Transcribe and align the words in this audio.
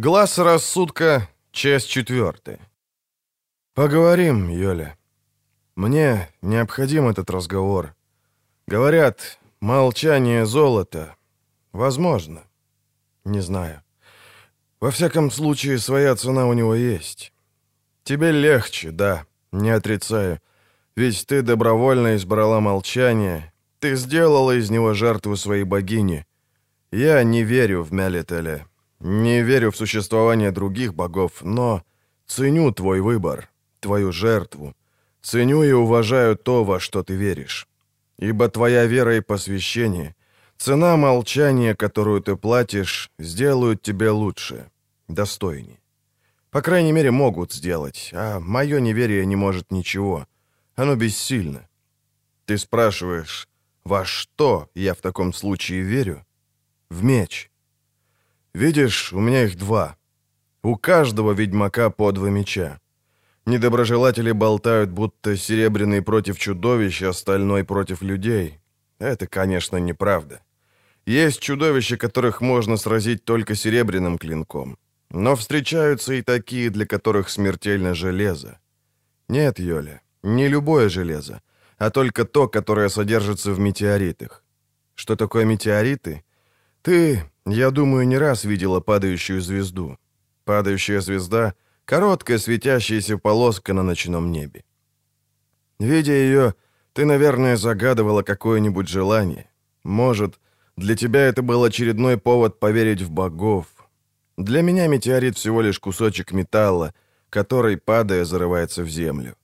Глаз 0.00 0.38
рассудка, 0.38 1.28
часть 1.50 1.88
четвертая. 1.88 2.60
Поговорим, 3.74 4.48
Йоля. 4.48 4.96
Мне 5.74 6.28
необходим 6.40 7.08
этот 7.08 7.30
разговор. 7.30 7.96
Говорят, 8.68 9.40
молчание 9.58 10.46
золото. 10.46 11.16
Возможно. 11.72 12.44
Не 13.24 13.40
знаю. 13.40 13.82
Во 14.78 14.92
всяком 14.92 15.32
случае, 15.32 15.80
своя 15.80 16.14
цена 16.14 16.46
у 16.46 16.52
него 16.52 16.76
есть. 16.76 17.32
Тебе 18.04 18.30
легче, 18.30 18.92
да, 18.92 19.26
не 19.50 19.70
отрицаю. 19.70 20.38
Ведь 20.94 21.26
ты 21.26 21.42
добровольно 21.42 22.14
избрала 22.14 22.60
молчание. 22.60 23.52
Ты 23.80 23.96
сделала 23.96 24.52
из 24.56 24.70
него 24.70 24.94
жертву 24.94 25.34
своей 25.34 25.64
богини. 25.64 26.24
Я 26.92 27.20
не 27.24 27.42
верю 27.42 27.82
в 27.82 27.92
Мелителя. 27.92 28.64
Не 29.00 29.42
верю 29.42 29.70
в 29.70 29.76
существование 29.76 30.50
других 30.50 30.94
богов, 30.94 31.42
но 31.42 31.82
ценю 32.26 32.72
твой 32.72 33.00
выбор, 33.00 33.48
твою 33.80 34.12
жертву. 34.12 34.74
Ценю 35.22 35.62
и 35.62 35.72
уважаю 35.72 36.36
то, 36.36 36.64
во 36.64 36.80
что 36.80 37.02
ты 37.02 37.14
веришь. 37.14 37.68
Ибо 38.18 38.48
твоя 38.48 38.86
вера 38.86 39.16
и 39.16 39.20
посвящение, 39.20 40.16
цена 40.56 40.96
молчания, 40.96 41.74
которую 41.74 42.20
ты 42.20 42.36
платишь, 42.36 43.10
сделают 43.18 43.82
тебя 43.82 44.12
лучше, 44.12 44.70
достойнее. 45.06 45.78
По 46.50 46.62
крайней 46.62 46.92
мере, 46.92 47.10
могут 47.10 47.52
сделать, 47.52 48.10
а 48.12 48.40
мое 48.40 48.80
неверие 48.80 49.26
не 49.26 49.36
может 49.36 49.70
ничего. 49.70 50.26
Оно 50.74 50.96
бессильно. 50.96 51.68
Ты 52.46 52.58
спрашиваешь, 52.58 53.48
во 53.84 54.04
что 54.04 54.68
я 54.74 54.94
в 54.94 54.98
таком 54.98 55.32
случае 55.32 55.82
верю? 55.82 56.26
В 56.90 57.04
меч. 57.04 57.50
Видишь, 58.54 59.12
у 59.12 59.20
меня 59.20 59.44
их 59.44 59.56
два. 59.56 59.96
У 60.62 60.76
каждого 60.76 61.32
ведьмака 61.32 61.90
по 61.90 62.12
два 62.12 62.30
меча. 62.30 62.78
Недоброжелатели 63.46 64.32
болтают, 64.32 64.90
будто 64.90 65.36
серебряный 65.36 66.02
против 66.02 66.38
чудовищ, 66.38 67.02
а 67.02 67.12
стальной 67.12 67.64
против 67.64 68.02
людей. 68.02 68.58
Это, 68.98 69.26
конечно, 69.26 69.78
неправда. 69.78 70.40
Есть 71.06 71.40
чудовища, 71.40 71.96
которых 71.96 72.42
можно 72.42 72.76
сразить 72.76 73.24
только 73.24 73.54
серебряным 73.54 74.18
клинком. 74.18 74.76
Но 75.10 75.34
встречаются 75.36 76.12
и 76.12 76.22
такие, 76.22 76.68
для 76.70 76.84
которых 76.84 77.30
смертельно 77.30 77.94
железо. 77.94 78.58
Нет, 79.28 79.58
Йоля, 79.58 80.02
не 80.22 80.48
любое 80.48 80.88
железо, 80.88 81.40
а 81.78 81.90
только 81.90 82.24
то, 82.24 82.48
которое 82.48 82.90
содержится 82.90 83.52
в 83.52 83.58
метеоритах. 83.58 84.44
Что 84.94 85.16
такое 85.16 85.44
метеориты? 85.44 86.24
Ты, 86.82 87.22
я 87.48 87.70
думаю, 87.70 88.06
не 88.06 88.18
раз 88.18 88.44
видела 88.44 88.80
падающую 88.80 89.40
звезду. 89.40 89.98
Падающая 90.44 91.00
звезда— 91.00 91.54
короткая 91.88 92.38
светящаяся 92.38 93.16
полоска 93.16 93.72
на 93.72 93.82
ночном 93.82 94.30
небе. 94.30 94.62
Видя 95.80 96.12
ее, 96.12 96.54
ты, 96.92 97.06
наверное, 97.06 97.56
загадывала 97.56 98.22
какое-нибудь 98.22 98.88
желание. 98.88 99.46
Может, 99.84 100.38
для 100.76 100.94
тебя 100.94 101.20
это 101.20 101.40
был 101.40 101.64
очередной 101.64 102.18
повод 102.18 102.60
поверить 102.60 103.00
в 103.00 103.10
богов. 103.10 103.66
Для 104.36 104.60
меня 104.60 104.86
метеорит 104.86 105.38
всего 105.38 105.62
лишь 105.62 105.78
кусочек 105.78 106.32
металла, 106.32 106.92
который, 107.30 107.78
падая, 107.78 108.26
зарывается 108.26 108.82
в 108.82 108.90
землю. 108.90 109.34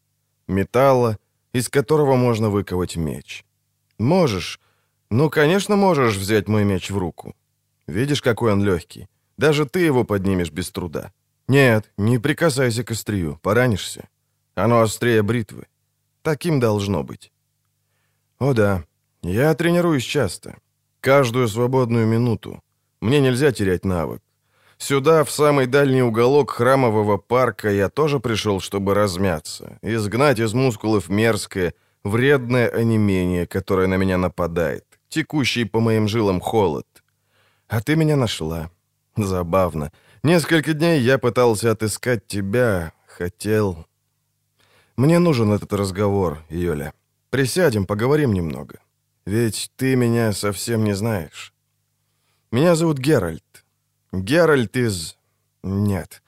Металла, 0.46 1.18
из 1.54 1.70
которого 1.70 2.16
можно 2.16 2.50
выковать 2.50 2.96
меч. 2.96 3.46
Можешь, 3.98 4.60
ну, 5.10 5.30
конечно, 5.30 5.76
можешь 5.76 6.16
взять 6.16 6.48
мой 6.48 6.64
меч 6.64 6.90
в 6.90 6.98
руку. 6.98 7.34
Видишь, 7.86 8.22
какой 8.22 8.52
он 8.52 8.64
легкий. 8.64 9.06
Даже 9.36 9.64
ты 9.64 9.80
его 9.80 10.04
поднимешь 10.04 10.50
без 10.50 10.70
труда. 10.70 11.12
Нет, 11.48 11.92
не 11.98 12.18
прикасайся 12.18 12.84
к 12.84 12.92
острию, 12.92 13.38
поранишься. 13.42 14.08
Оно 14.54 14.80
острее 14.80 15.22
бритвы. 15.22 15.66
Таким 16.22 16.60
должно 16.60 17.02
быть. 17.02 17.32
О 18.38 18.52
да, 18.54 18.84
я 19.22 19.54
тренируюсь 19.54 20.04
часто. 20.04 20.56
Каждую 21.00 21.48
свободную 21.48 22.06
минуту. 22.06 22.62
Мне 23.00 23.20
нельзя 23.20 23.52
терять 23.52 23.84
навык. 23.84 24.22
Сюда, 24.78 25.22
в 25.22 25.30
самый 25.30 25.66
дальний 25.66 26.02
уголок 26.02 26.50
храмового 26.50 27.18
парка, 27.18 27.70
я 27.70 27.88
тоже 27.88 28.20
пришел, 28.20 28.60
чтобы 28.60 28.94
размяться, 28.94 29.78
изгнать 29.82 30.40
из 30.40 30.52
мускулов 30.54 31.08
мерзкое, 31.08 31.74
вредное 32.02 32.68
онемение, 32.68 33.46
которое 33.46 33.86
на 33.86 33.96
меня 33.96 34.18
нападает, 34.18 34.84
текущий 35.08 35.64
по 35.64 35.80
моим 35.80 36.08
жилам 36.08 36.40
холод. 36.40 36.86
А 37.74 37.80
ты 37.80 37.96
меня 37.96 38.14
нашла. 38.14 38.70
Забавно. 39.16 39.90
Несколько 40.22 40.74
дней 40.74 41.00
я 41.00 41.18
пытался 41.18 41.72
отыскать 41.72 42.24
тебя, 42.28 42.92
хотел... 43.08 43.86
Мне 44.96 45.18
нужен 45.18 45.52
этот 45.52 45.72
разговор, 45.72 46.44
Юля. 46.48 46.92
Присядем, 47.30 47.84
поговорим 47.84 48.32
немного. 48.32 48.78
Ведь 49.26 49.72
ты 49.74 49.96
меня 49.96 50.32
совсем 50.32 50.84
не 50.84 50.94
знаешь. 50.94 51.52
Меня 52.52 52.76
зовут 52.76 52.98
Геральт. 52.98 53.64
Геральт 54.12 54.76
из... 54.76 55.18
Нет, 55.64 56.22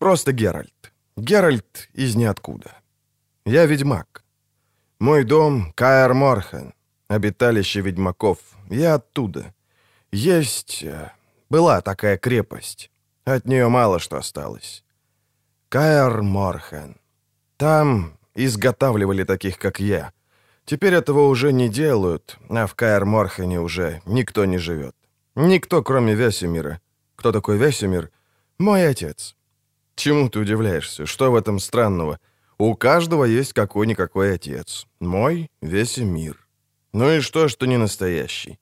просто 0.00 0.32
Геральт. 0.32 0.92
Геральт 1.16 1.88
из 1.92 2.16
ниоткуда. 2.16 2.72
Я 3.46 3.66
ведьмак. 3.66 4.24
Мой 4.98 5.22
дом— 5.22 5.72
Каэр 5.76 6.12
Морхен, 6.12 6.74
обиталище 7.06 7.82
ведьмаков. 7.82 8.38
Я 8.68 8.94
оттуда. 8.94 9.54
Есть... 10.10 10.82
Э, 10.82 11.12
была 11.50 11.80
такая 11.80 12.18
крепость. 12.18 12.90
От 13.24 13.46
нее 13.46 13.68
мало 13.68 13.98
что 13.98 14.16
осталось. 14.16 14.84
Каэр 15.68 16.22
Морхен. 16.22 16.96
Там 17.56 18.18
изготавливали 18.34 19.24
таких, 19.24 19.58
как 19.58 19.80
я. 19.80 20.12
Теперь 20.64 20.94
этого 20.94 21.28
уже 21.28 21.52
не 21.52 21.68
делают, 21.68 22.38
а 22.48 22.66
в 22.66 22.74
Каэр 22.74 23.04
Морхене 23.04 23.60
уже 23.60 24.00
никто 24.06 24.44
не 24.44 24.58
живет. 24.58 24.94
Никто, 25.34 25.82
кроме 25.82 26.14
Весемира. 26.14 26.80
Кто 27.16 27.32
такой 27.32 27.58
Весемир? 27.58 28.10
Мой 28.58 28.88
отец. 28.88 29.36
Чему 29.94 30.28
ты 30.28 30.38
удивляешься? 30.38 31.06
Что 31.06 31.32
в 31.32 31.36
этом 31.36 31.58
странного? 31.58 32.18
У 32.58 32.74
каждого 32.74 33.24
есть 33.24 33.52
какой-никакой 33.52 34.34
отец. 34.34 34.86
Мой— 35.00 35.50
Весемир. 35.62 36.46
Ну 36.92 37.10
и 37.10 37.20
что, 37.20 37.48
что 37.48 37.66
не 37.66 37.76
настоящий? 37.76 38.58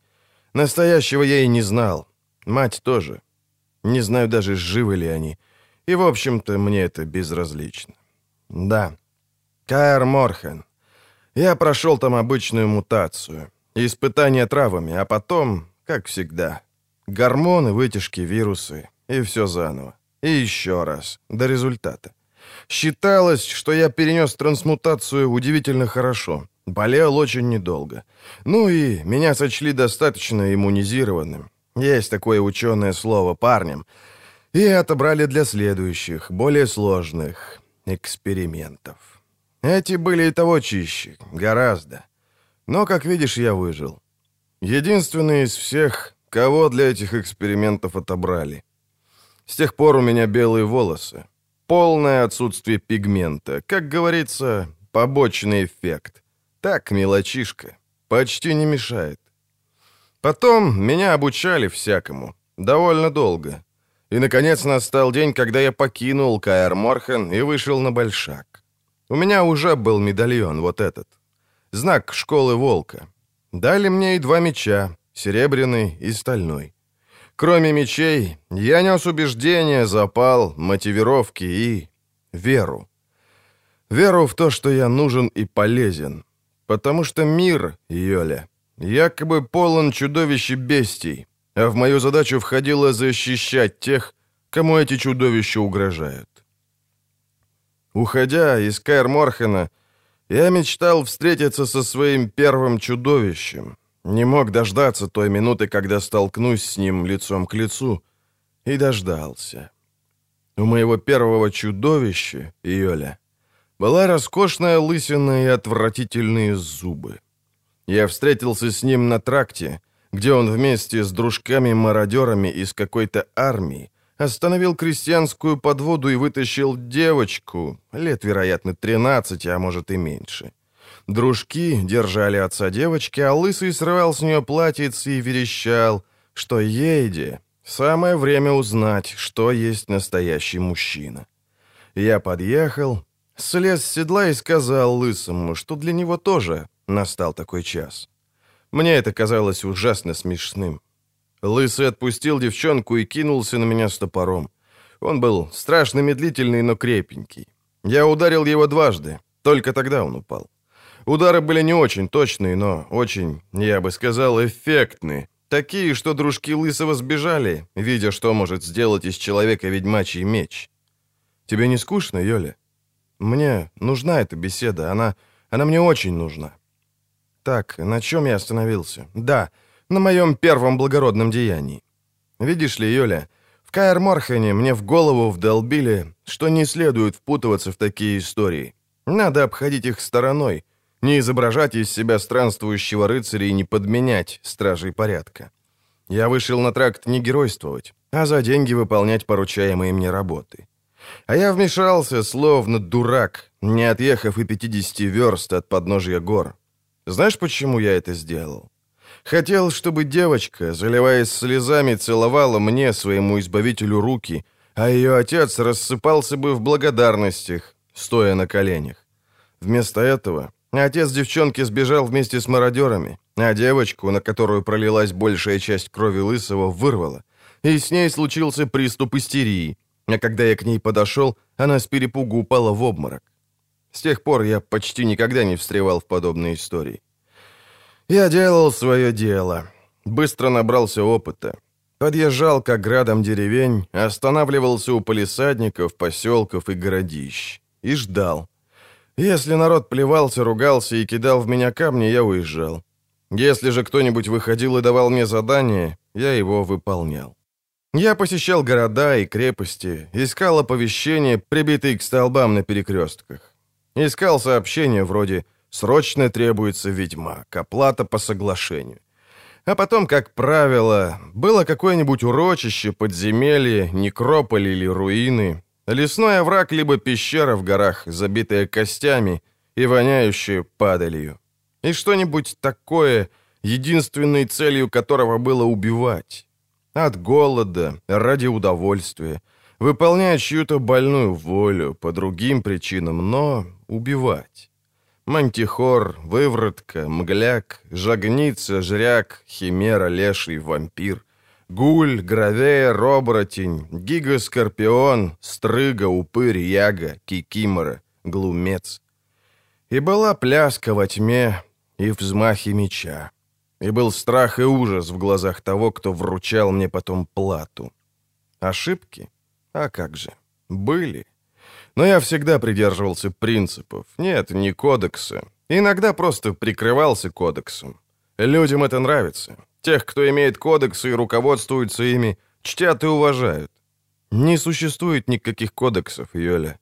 Настоящего 0.57 1.23
я 1.23 1.41
и 1.41 1.49
не 1.49 1.61
знал. 1.61 2.09
Мать 2.47 2.81
тоже. 2.83 3.21
Не 3.85 4.01
знаю 4.01 4.27
даже, 4.27 4.57
живы 4.57 4.97
ли 4.97 5.07
они. 5.07 5.37
И, 5.89 5.95
в 5.95 6.01
общем-то, 6.01 6.57
мне 6.57 6.85
это 6.85 7.05
безразлично. 7.05 7.95
Да. 8.49 8.97
Каэр 9.67 10.07
Морхен. 10.07 10.65
Я 11.35 11.57
прошел 11.57 11.99
там 11.99 12.15
обычную 12.15 12.69
мутацию. 12.69 13.51
Испытание 13.75 14.47
травами, 14.47 14.95
а 14.95 15.05
потом, 15.05 15.67
как 15.85 16.07
всегда, 16.07 16.63
Гормоны, 17.07 17.75
вытяжки, 17.75 18.23
вирусы. 18.23 18.89
И 19.09 19.21
все 19.21 19.47
заново. 19.47 19.95
И 20.23 20.31
еще 20.31 20.85
раз. 20.85 21.21
До 21.29 21.47
результата. 21.47 22.15
Считалось, 22.67 23.45
что 23.45 23.73
я 23.73 23.91
перенес 23.91 24.35
трансмутацию 24.35 25.31
удивительно 25.31 25.87
хорошо. 25.87 26.49
Болел 26.67 27.17
очень 27.17 27.49
недолго. 27.49 28.05
Ну 28.45 28.69
и 28.69 29.03
меня 29.05 29.35
сочли 29.35 29.73
достаточно 29.73 30.53
иммунизированным. 30.53 31.51
Есть 31.77 32.11
такое 32.11 32.41
ученое 32.41 32.93
слово 32.93 33.35
парнем. 33.35 33.87
И 34.53 34.65
отобрали 34.65 35.27
для 35.27 35.45
следующих, 35.45 36.31
более 36.31 36.67
сложных 36.67 37.61
экспериментов. 37.85 38.97
Эти 39.63 39.97
были 39.97 40.25
и 40.25 40.31
того 40.31 40.61
чище, 40.61 41.17
гораздо. 41.33 42.05
Но, 42.67 42.87
как 42.87 43.05
видишь, 43.05 43.37
я 43.37 43.55
выжил. 43.55 44.01
Единственный 44.61 45.43
из 45.43 45.55
всех 45.55 46.17
Кого 46.37 46.69
для 46.69 46.91
этих 46.91 47.15
экспериментов 47.15 47.97
отобрали? 47.97 48.63
С 49.47 49.57
тех 49.57 49.75
пор 49.75 49.97
у 49.97 50.01
меня 50.01 50.27
белые 50.27 50.65
волосы. 50.65 51.25
Полное 51.67 52.25
отсутствие 52.25 52.79
пигмента. 52.79 53.63
Как 53.67 53.89
говорится, 53.89 54.69
побочный 54.93 55.65
эффект. 55.65 56.23
Так, 56.67 56.91
мелочишка. 56.91 57.77
Почти 58.09 58.55
не 58.55 58.67
мешает. 58.67 59.21
Потом 60.21 60.81
меня 60.81 61.15
обучали 61.15 61.69
всякому. 61.69 62.35
Довольно 62.57 63.11
долго. 63.11 63.63
И, 64.11 64.19
наконец, 64.19 64.65
настал 64.65 65.13
день, 65.13 65.33
когда 65.33 65.61
я 65.61 65.71
покинул 65.71 66.41
Каэр 66.41 66.75
Морхен 66.75 67.33
и 67.33 67.41
вышел 67.43 67.79
на 67.79 67.93
Большак. 67.93 68.65
У 69.09 69.15
меня 69.15 69.45
уже 69.45 69.77
был 69.77 70.01
медальон, 70.01 70.61
вот 70.61 70.81
этот. 70.81 71.07
Знак 71.71 72.13
школы 72.13 72.57
Волка. 72.57 73.07
Дали 73.53 73.89
мне 73.89 74.17
и 74.17 74.19
два 74.19 74.41
меча, 74.41 74.97
серебряный 75.13 75.97
и 76.01 76.11
стальной. 76.11 76.75
Кроме 77.37 77.71
мечей, 77.73 78.39
я 78.51 78.83
нес 78.83 79.07
убеждение, 79.07 79.87
запал, 79.87 80.53
мотивировки 80.57 81.45
и 81.45 81.89
веру. 82.33 82.89
Веру 83.89 84.27
в 84.27 84.35
то, 84.35 84.51
что 84.51 84.69
я 84.71 84.89
нужен 84.89 85.29
и 85.29 85.45
полезен. 85.45 86.25
Потому 86.67 87.05
что 87.05 87.25
мир, 87.25 87.77
Йоля, 87.89 88.49
якобы 88.79 89.43
полон 89.43 89.93
чудовищ 89.93 90.51
и 90.51 90.55
бестий, 90.57 91.27
а 91.55 91.69
в 91.69 91.75
мою 91.75 92.01
задачу 92.01 92.39
входило 92.39 92.93
защищать 92.93 93.79
тех, 93.81 94.15
кому 94.51 94.77
эти 94.77 94.97
чудовища 94.97 95.61
угрожают. 95.61 96.29
Уходя 97.95 98.59
из 98.59 98.81
Каэр 98.81 99.09
Морхена, 99.09 99.71
я 100.29 100.51
мечтал 100.51 101.05
встретиться 101.05 101.67
со 101.67 101.83
своим 101.83 102.29
первым 102.29 102.79
чудовищем. 102.79 103.77
Не 104.05 104.25
мог 104.25 104.51
дождаться 104.51 105.09
той 105.09 105.29
минуты, 105.31 105.69
когда 105.69 106.01
столкнусь 106.01 106.65
с 106.65 106.77
ним 106.77 107.07
лицом 107.07 107.47
к 107.47 107.55
лицу. 107.55 108.03
И 108.65 108.77
дождался. 108.77 109.71
У 110.57 110.65
моего 110.65 110.97
первого 110.97 111.51
чудовища, 111.51 112.53
Йоля, 112.65 113.19
была 113.79 114.07
роскошная 114.07 114.79
лысина 114.79 115.45
и 115.45 115.47
отвратительные 115.47 116.57
зубы. 116.57 117.21
Я 117.87 118.07
встретился 118.07 118.71
с 118.71 118.83
ним 118.83 119.09
на 119.09 119.21
тракте, 119.21 119.81
где 120.13 120.33
он 120.33 120.51
вместе 120.51 121.05
с 121.05 121.13
дружками-мародерами 121.13 122.49
из 122.49 122.73
какой-то 122.73 123.27
армии 123.37 123.91
остановил 124.17 124.75
крестьянскую 124.75 125.59
подводу 125.59 126.09
и 126.09 126.17
вытащил 126.17 126.77
девочку, 126.77 127.79
лет, 127.93 128.25
вероятно, 128.25 128.75
13, 128.75 129.47
а 129.47 129.59
может 129.59 129.91
и 129.91 129.97
меньше. 129.97 130.53
Дружки 131.07 131.79
держали 131.83 132.37
отца 132.37 132.71
девочки, 132.71 133.21
а 133.21 133.35
лысый 133.35 133.73
срывал 133.73 134.15
с 134.15 134.23
нее 134.23 134.43
платьице 134.43 135.19
и 135.19 135.21
верещал, 135.21 136.05
что 136.33 136.61
ейде, 136.61 137.41
самое 137.63 138.17
время 138.17 138.53
узнать, 138.53 139.15
что 139.17 139.53
есть 139.53 139.89
настоящий 139.89 140.59
мужчина. 140.59 141.27
Я 141.95 142.19
подъехал, 142.21 143.05
слез 143.37 143.85
с 143.85 143.93
седла 143.93 144.29
и 144.29 144.35
сказал 144.35 144.95
лысому, 144.95 145.55
что 145.55 145.77
для 145.77 145.93
него 145.93 146.17
тоже 146.17 146.69
настал 146.87 147.35
такой 147.35 147.63
час. 147.63 148.09
Мне 148.73 148.95
это 148.97 149.13
казалось 149.13 149.65
ужасно 149.65 150.15
смешным. 150.15 150.81
Лысый 151.43 151.89
отпустил 151.89 152.41
девчонку 152.41 152.97
и 152.97 153.05
кинулся 153.05 153.59
на 153.59 153.65
меня 153.65 153.89
с 153.89 153.99
топором. 153.99 154.51
Он 155.01 155.21
был 155.21 155.51
страшно 155.53 156.01
медлительный, 156.01 156.63
но 156.63 156.77
крепенький. 156.77 157.47
Я 157.85 158.07
ударил 158.07 158.45
его 158.45 158.67
дважды, 158.67 159.21
только 159.43 159.73
тогда 159.73 160.05
он 160.05 160.17
упал. 160.17 160.51
Удары 161.05 161.41
были 161.41 161.63
не 161.63 161.75
очень 161.75 162.09
точные, 162.09 162.57
но 162.57 162.87
очень, 162.91 163.43
я 163.53 163.81
бы 163.81 163.93
сказал, 163.93 164.45
эффектные. 164.45 165.29
Такие, 165.49 165.95
что 165.95 166.15
дружки 166.15 166.53
Лысого 166.53 166.95
сбежали, 166.95 167.69
видя, 167.77 168.11
что 168.11 168.35
может 168.35 168.65
сделать 168.65 169.05
из 169.05 169.15
человека 169.15 169.69
ведьмачий 169.69 170.25
меч. 170.25 170.69
Тебе 171.47 171.69
не 171.69 171.77
скучно, 171.77 172.19
Йоля? 172.19 172.57
Мне 173.19 173.71
нужна 173.81 174.21
эта 174.21 174.37
беседа, 174.37 174.93
она, 174.93 175.17
она 175.51 175.65
мне 175.65 175.81
очень 175.81 176.15
нужна. 176.15 176.55
Так, 177.43 177.79
на 177.79 178.01
чем 178.01 178.27
я 178.27 178.37
остановился? 178.37 179.09
Да, 179.15 179.51
на 179.89 180.01
моем 180.01 180.35
первом 180.35 180.77
благородном 180.77 181.31
деянии. 181.31 181.83
Видишь 182.39 182.79
ли, 182.79 182.93
Юля, 182.93 183.29
в 183.65 183.71
Каэр 183.71 184.01
Морхене 184.01 184.53
мне 184.53 184.75
в 184.75 184.83
голову 184.83 185.31
вдолбили, 185.31 186.15
что 186.25 186.49
не 186.49 186.65
следует 186.65 187.17
впутываться 187.17 187.73
в 187.73 187.77
такие 187.77 188.19
истории. 188.19 188.75
Надо 189.07 189.45
обходить 189.45 189.87
их 189.87 190.01
стороной, 190.01 190.65
не 191.01 191.19
изображать 191.21 191.75
из 191.75 191.91
себя 191.91 192.19
странствующего 192.19 193.09
рыцаря 193.09 193.47
и 193.47 193.53
не 193.53 193.65
подменять 193.65 194.41
стражей 194.43 194.93
порядка. 194.93 195.53
Я 196.09 196.29
вышел 196.29 196.61
на 196.61 196.73
тракт 196.73 197.07
не 197.07 197.21
геройствовать, 197.21 197.95
а 198.13 198.27
за 198.27 198.43
деньги 198.43 198.75
выполнять 198.75 199.27
поручаемые 199.27 199.93
мне 199.93 200.11
работы. 200.11 200.67
А 201.27 201.37
я 201.37 201.53
вмешался, 201.53 202.23
словно 202.23 202.79
дурак, 202.79 203.51
не 203.63 203.85
отъехав 203.85 204.39
и 204.39 204.45
50 204.45 205.01
верст 205.01 205.53
от 205.53 205.69
подножья 205.69 206.21
гор. 206.21 206.57
Знаешь, 207.07 207.39
почему 207.39 207.79
я 207.79 207.93
это 207.93 208.15
сделал? 208.15 208.71
Хотел, 209.25 209.71
чтобы 209.71 210.05
девочка, 210.05 210.73
заливаясь 210.73 211.33
слезами, 211.33 211.95
целовала 211.95 212.59
мне, 212.59 212.93
своему 212.93 213.39
избавителю, 213.39 214.01
руки, 214.01 214.45
а 214.75 214.89
ее 214.89 215.17
отец 215.17 215.59
рассыпался 215.59 216.37
бы 216.37 216.55
в 216.55 216.61
благодарностях, 216.61 217.75
стоя 217.95 218.35
на 218.35 218.47
коленях. 218.47 218.97
Вместо 219.61 220.01
этого 220.01 220.53
отец 220.71 221.11
девчонки 221.11 221.63
сбежал 221.65 222.05
вместе 222.05 222.41
с 222.41 222.47
мародерами, 222.47 223.19
а 223.37 223.55
девочку, 223.55 224.11
на 224.11 224.21
которую 224.21 224.63
пролилась 224.63 225.13
большая 225.13 225.59
часть 225.59 225.89
крови 225.89 226.21
Лысого, 226.21 226.71
вырвала. 226.71 227.25
И 227.63 227.79
с 227.79 227.91
ней 227.91 228.11
случился 228.11 228.67
приступ 228.67 229.15
истерии, 229.15 229.77
а 230.07 230.19
когда 230.19 230.45
я 230.45 230.57
к 230.57 230.65
ней 230.65 230.79
подошел, 230.79 231.37
она 231.57 231.79
с 231.79 231.87
перепугу 231.87 232.39
упала 232.39 232.73
в 232.73 232.83
обморок. 232.83 233.23
С 233.93 234.03
тех 234.03 234.23
пор 234.23 234.43
я 234.43 234.61
почти 234.61 235.05
никогда 235.05 235.45
не 235.45 235.57
встревал 235.57 236.01
в 236.01 236.07
подобные 236.07 236.55
истории. 236.55 237.03
Я 238.09 238.29
делал 238.29 238.73
свое 238.73 239.13
дело. 239.13 239.71
Быстро 240.05 240.49
набрался 240.51 241.03
опыта. 241.03 241.59
Подъезжал 241.99 242.63
к 242.63 242.69
оградам 242.69 243.23
деревень, 243.23 243.89
останавливался 243.93 244.93
у 244.93 245.01
полисадников, 245.01 245.97
поселков 245.97 246.69
и 246.69 246.75
городищ. 246.75 247.61
И 247.83 247.95
ждал. 247.95 248.49
Если 249.17 249.55
народ 249.55 249.89
плевался, 249.89 250.45
ругался 250.45 250.97
и 250.97 251.07
кидал 251.07 251.41
в 251.41 251.49
меня 251.49 251.73
камни, 251.73 252.05
я 252.05 252.23
уезжал. 252.23 252.83
Если 253.31 253.71
же 253.71 253.83
кто-нибудь 253.83 254.29
выходил 254.29 254.77
и 254.77 254.83
давал 254.83 255.11
мне 255.11 255.27
задание, 255.27 255.97
я 256.15 256.35
его 256.35 256.65
выполнял. 256.65 257.35
Я 257.99 258.15
посещал 258.15 258.63
города 258.63 259.17
и 259.17 259.25
крепости, 259.25 260.11
искал 260.13 260.59
оповещения, 260.59 261.39
прибитые 261.39 261.97
к 261.97 262.03
столбам 262.03 262.53
на 262.53 262.63
перекрестках. 262.63 263.55
Искал 263.95 264.39
сообщения 264.39 265.03
вроде 265.03 265.47
«Срочно 265.71 266.29
требуется 266.29 266.91
ведьмак, 266.91 267.57
оплата 267.57 268.05
по 268.05 268.19
соглашению». 268.19 268.99
А 269.65 269.75
потом, 269.75 270.07
как 270.07 270.35
правило, 270.35 271.19
было 271.33 271.65
какое-нибудь 271.65 272.23
урочище, 272.23 272.93
подземелье, 272.93 273.91
некрополь 273.91 274.69
или 274.69 274.85
руины, 274.85 275.65
лесной 275.87 276.41
овраг 276.41 276.73
либо 276.73 276.99
пещера 276.99 277.57
в 277.57 277.63
горах, 277.63 278.03
забитая 278.05 278.67
костями 278.67 279.43
и 279.75 279.87
воняющая 279.87 280.67
падалью. 280.77 281.41
И 281.83 281.95
что-нибудь 281.95 282.57
такое, 282.61 283.31
единственной 283.63 284.45
целью 284.45 284.91
которого 284.91 285.39
было 285.39 285.65
убивать. 285.65 286.46
От 286.97 287.21
голода, 287.21 288.01
ради 288.09 288.47
удовольствия, 288.47 289.43
выполняя 289.79 290.39
чью-то 290.39 290.79
больную 290.79 291.35
волю 291.35 291.93
по 291.93 292.11
другим 292.11 292.63
причинам, 292.63 293.31
но 293.31 293.67
убивать. 293.87 294.71
Мантихор, 295.27 296.17
выворотка, 296.25 297.07
мгляк, 297.07 297.83
жагница, 297.91 298.81
жряк, 298.81 299.43
химера, 299.47 300.09
леший, 300.09 300.57
вампир, 300.57 301.23
гуль, 301.69 302.23
гравея, 302.23 302.95
роборотень, 302.95 303.87
гигаскорпион, 303.91 305.37
стрыга, 305.41 306.09
упырь, 306.09 306.61
яга, 306.61 307.19
кикимора, 307.27 308.01
глумец. 308.25 309.03
И 309.91 309.99
была 309.99 310.33
пляска 310.33 310.95
во 310.95 311.07
тьме 311.07 311.63
и 311.99 312.11
взмахи 312.11 312.71
меча. 312.71 313.33
И 313.81 313.91
был 313.91 314.11
страх 314.11 314.59
и 314.59 314.63
ужас 314.63 315.11
в 315.11 315.19
глазах 315.19 315.61
того, 315.61 315.91
кто 315.91 316.13
вручал 316.13 316.73
мне 316.73 316.89
потом 316.89 317.27
плату. 317.27 317.93
Ошибки? 318.61 319.29
А 319.73 319.89
как 319.91 320.17
же? 320.17 320.33
Были. 320.69 321.27
Но 321.95 322.07
я 322.07 322.21
всегда 322.21 322.59
придерживался 322.59 323.31
принципов. 323.31 324.07
Нет, 324.19 324.51
не 324.51 324.73
кодекса. 324.73 325.43
Иногда 325.69 326.13
просто 326.13 326.55
прикрывался 326.55 327.31
кодексом. 327.31 328.01
Людям 328.39 328.85
это 328.85 328.99
нравится. 328.99 329.57
Тех, 329.83 330.05
кто 330.05 330.29
имеет 330.29 330.59
кодексы 330.59 331.11
и 331.11 331.15
руководствуется 331.15 332.03
ими, 332.03 332.39
чтят 332.63 333.05
и 333.05 333.07
уважают. 333.07 333.71
Не 334.31 334.59
существует 334.59 335.29
никаких 335.29 335.73
кодексов, 335.73 336.29
Йоля. 336.35 336.79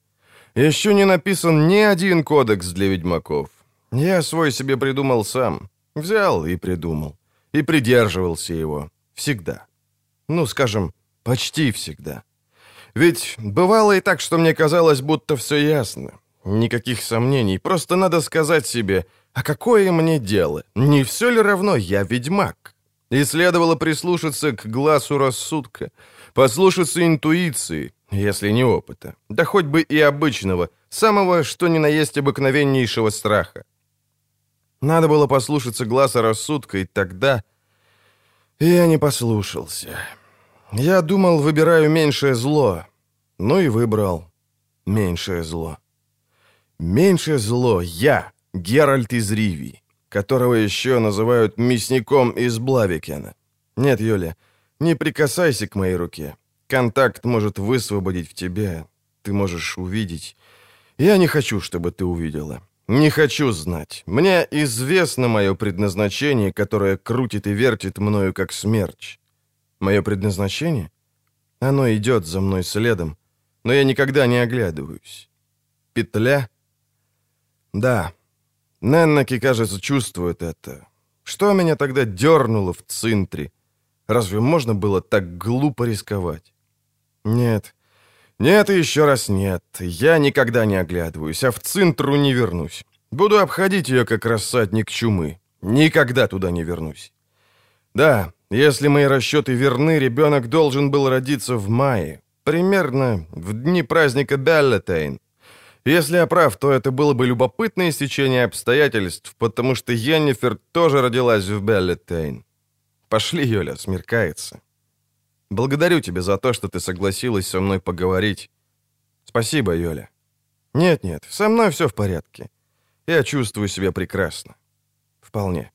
Еще 0.54 0.94
не 0.94 1.04
написан 1.04 1.68
ни 1.68 1.76
один 1.76 2.24
кодекс 2.24 2.68
для 2.68 2.88
ведьмаков. 2.88 3.48
Я 3.92 4.22
свой 4.22 4.52
себе 4.52 4.76
придумал 4.76 5.24
сам. 5.24 5.68
Взял 5.94 6.44
и 6.44 6.56
придумал. 6.56 7.16
И 7.52 7.62
придерживался 7.62 8.54
его. 8.54 8.90
Всегда. 9.14 9.66
Ну, 10.28 10.46
скажем, 10.46 10.92
почти 11.22 11.70
всегда. 11.70 12.24
Ведь 12.94 13.34
бывало 13.38 13.96
и 13.96 14.00
так, 14.00 14.20
что 14.20 14.38
мне 14.38 14.54
казалось, 14.54 15.00
будто 15.00 15.36
все 15.36 15.56
ясно. 15.56 16.12
Никаких 16.44 17.02
сомнений, 17.02 17.58
просто 17.58 17.96
надо 17.96 18.20
сказать 18.20 18.66
себе, 18.66 19.06
а 19.32 19.42
какое 19.42 19.90
мне 19.92 20.18
дело? 20.18 20.64
Не 20.74 21.02
все 21.02 21.30
ли 21.30 21.40
равно 21.40 21.76
я 21.76 22.02
ведьмак? 22.02 22.74
И 23.10 23.24
следовало 23.24 23.76
прислушаться 23.76 24.52
к 24.52 24.66
глазу 24.66 25.18
рассудка, 25.18 25.90
послушаться 26.34 27.04
интуиции, 27.06 27.94
если 28.10 28.50
не 28.50 28.64
опыта, 28.64 29.14
да 29.28 29.44
хоть 29.44 29.66
бы 29.66 29.82
и 29.82 29.98
обычного, 30.00 30.68
самого, 30.88 31.44
что 31.44 31.68
ни 31.68 31.78
на 31.78 31.86
есть 31.86 32.18
обыкновеннейшего 32.18 33.10
страха. 33.10 33.64
Надо 34.84 35.08
было 35.08 35.26
послушаться 35.26 35.86
глаза 35.86 36.20
рассудка, 36.20 36.78
и 36.78 36.84
тогда... 36.84 37.42
Я 38.60 38.86
не 38.86 38.98
послушался. 38.98 39.98
Я 40.72 41.00
думал, 41.00 41.38
выбираю 41.38 41.90
меньшее 41.90 42.34
зло. 42.34 42.84
Ну 43.38 43.60
и 43.60 43.68
выбрал 43.68 44.30
меньшее 44.86 45.42
зло. 45.42 45.78
Меньшее 46.78 47.38
зло 47.38 47.80
я, 47.80 48.32
Геральт 48.52 49.12
из 49.14 49.32
Ривии, 49.32 49.82
которого 50.10 50.54
еще 50.54 50.98
называют 50.98 51.56
мясником 51.56 52.32
из 52.32 52.58
Блавикена. 52.58 53.34
Нет, 53.76 54.00
Юля, 54.00 54.36
не 54.80 54.94
прикасайся 54.94 55.66
к 55.66 55.76
моей 55.76 55.96
руке. 55.96 56.36
контакт 56.68 57.24
может 57.24 57.58
высвободить 57.58 58.30
в 58.30 58.34
тебе. 58.34 58.86
Ты 59.22 59.32
можешь 59.32 59.78
увидеть. 59.78 60.36
Я 60.98 61.16
не 61.16 61.26
хочу, 61.26 61.60
чтобы 61.60 61.90
ты 61.90 62.04
увидела. 62.04 62.60
Не 62.88 63.10
хочу 63.10 63.52
знать. 63.52 64.02
Мне 64.06 64.46
известно 64.50 65.28
мое 65.28 65.54
предназначение, 65.54 66.52
которое 66.52 66.98
крутит 66.98 67.46
и 67.46 67.52
вертит 67.52 67.98
мною, 67.98 68.34
как 68.34 68.52
смерч. 68.52 69.18
Мое 69.80 70.02
предназначение? 70.02 70.90
Оно 71.60 71.90
идет 71.94 72.26
за 72.26 72.40
мной 72.40 72.62
следом, 72.62 73.16
но 73.64 73.72
я 73.72 73.84
никогда 73.84 74.26
не 74.26 74.36
оглядываюсь. 74.36 75.30
Петля? 75.94 76.48
Да. 77.72 78.12
Неннаки, 78.82 79.38
кажется, 79.38 79.80
чувствует 79.80 80.42
это. 80.42 80.86
Что 81.22 81.54
меня 81.54 81.76
тогда 81.76 82.04
дернуло 82.04 82.74
в 82.74 82.82
центре? 82.86 83.50
Разве 84.06 84.40
можно 84.40 84.74
было 84.74 85.00
так 85.00 85.38
глупо 85.38 85.84
рисковать? 85.84 86.52
Нет. 87.24 87.74
Нет 88.38 88.68
и 88.70 88.78
еще 88.78 89.04
раз 89.04 89.28
нет. 89.28 89.62
Я 89.78 90.18
никогда 90.18 90.64
не 90.64 90.76
оглядываюсь, 90.76 91.44
а 91.44 91.50
в 91.50 91.60
центру 91.60 92.16
не 92.16 92.32
вернусь. 92.32 92.84
Буду 93.10 93.38
обходить 93.38 93.88
ее, 93.88 94.04
как 94.04 94.26
рассадник 94.26 94.90
чумы. 94.90 95.38
Никогда 95.62 96.26
туда 96.26 96.50
не 96.50 96.64
вернусь. 96.64 97.12
Да, 97.94 98.32
если 98.50 98.88
мои 98.88 99.04
расчеты 99.04 99.52
верны, 99.52 99.98
ребенок 99.98 100.48
должен 100.48 100.90
был 100.90 101.08
родиться 101.08 101.56
в 101.56 101.68
мае, 101.68 102.22
примерно 102.42 103.26
в 103.30 103.52
дни 103.52 103.82
праздника 103.84 104.36
Беллетейн. 104.36 105.20
Если 105.84 106.16
я 106.16 106.26
прав, 106.26 106.56
то 106.56 106.72
это 106.72 106.90
было 106.90 107.12
бы 107.12 107.26
любопытное 107.26 107.92
стечение 107.92 108.44
обстоятельств, 108.44 109.34
потому 109.38 109.74
что 109.74 109.92
Йеннифер 109.92 110.58
тоже 110.72 111.02
родилась 111.02 111.44
в 111.44 111.62
Беллетейн. 111.62 112.44
Пошли, 113.08 113.46
Юля, 113.46 113.76
смеркается. 113.76 114.60
Благодарю 115.50 116.00
тебя 116.00 116.22
за 116.22 116.38
то, 116.38 116.52
что 116.52 116.68
ты 116.68 116.80
согласилась 116.80 117.46
со 117.46 117.60
мной 117.60 117.80
поговорить. 117.80 118.50
Спасибо, 119.24 119.74
Юля. 119.74 120.08
Нет-нет, 120.72 121.24
со 121.28 121.48
мной 121.48 121.70
все 121.70 121.88
в 121.88 121.94
порядке. 121.94 122.50
Я 123.06 123.22
чувствую 123.22 123.68
себя 123.68 123.92
прекрасно. 123.92 124.56
Вполне. 125.20 125.73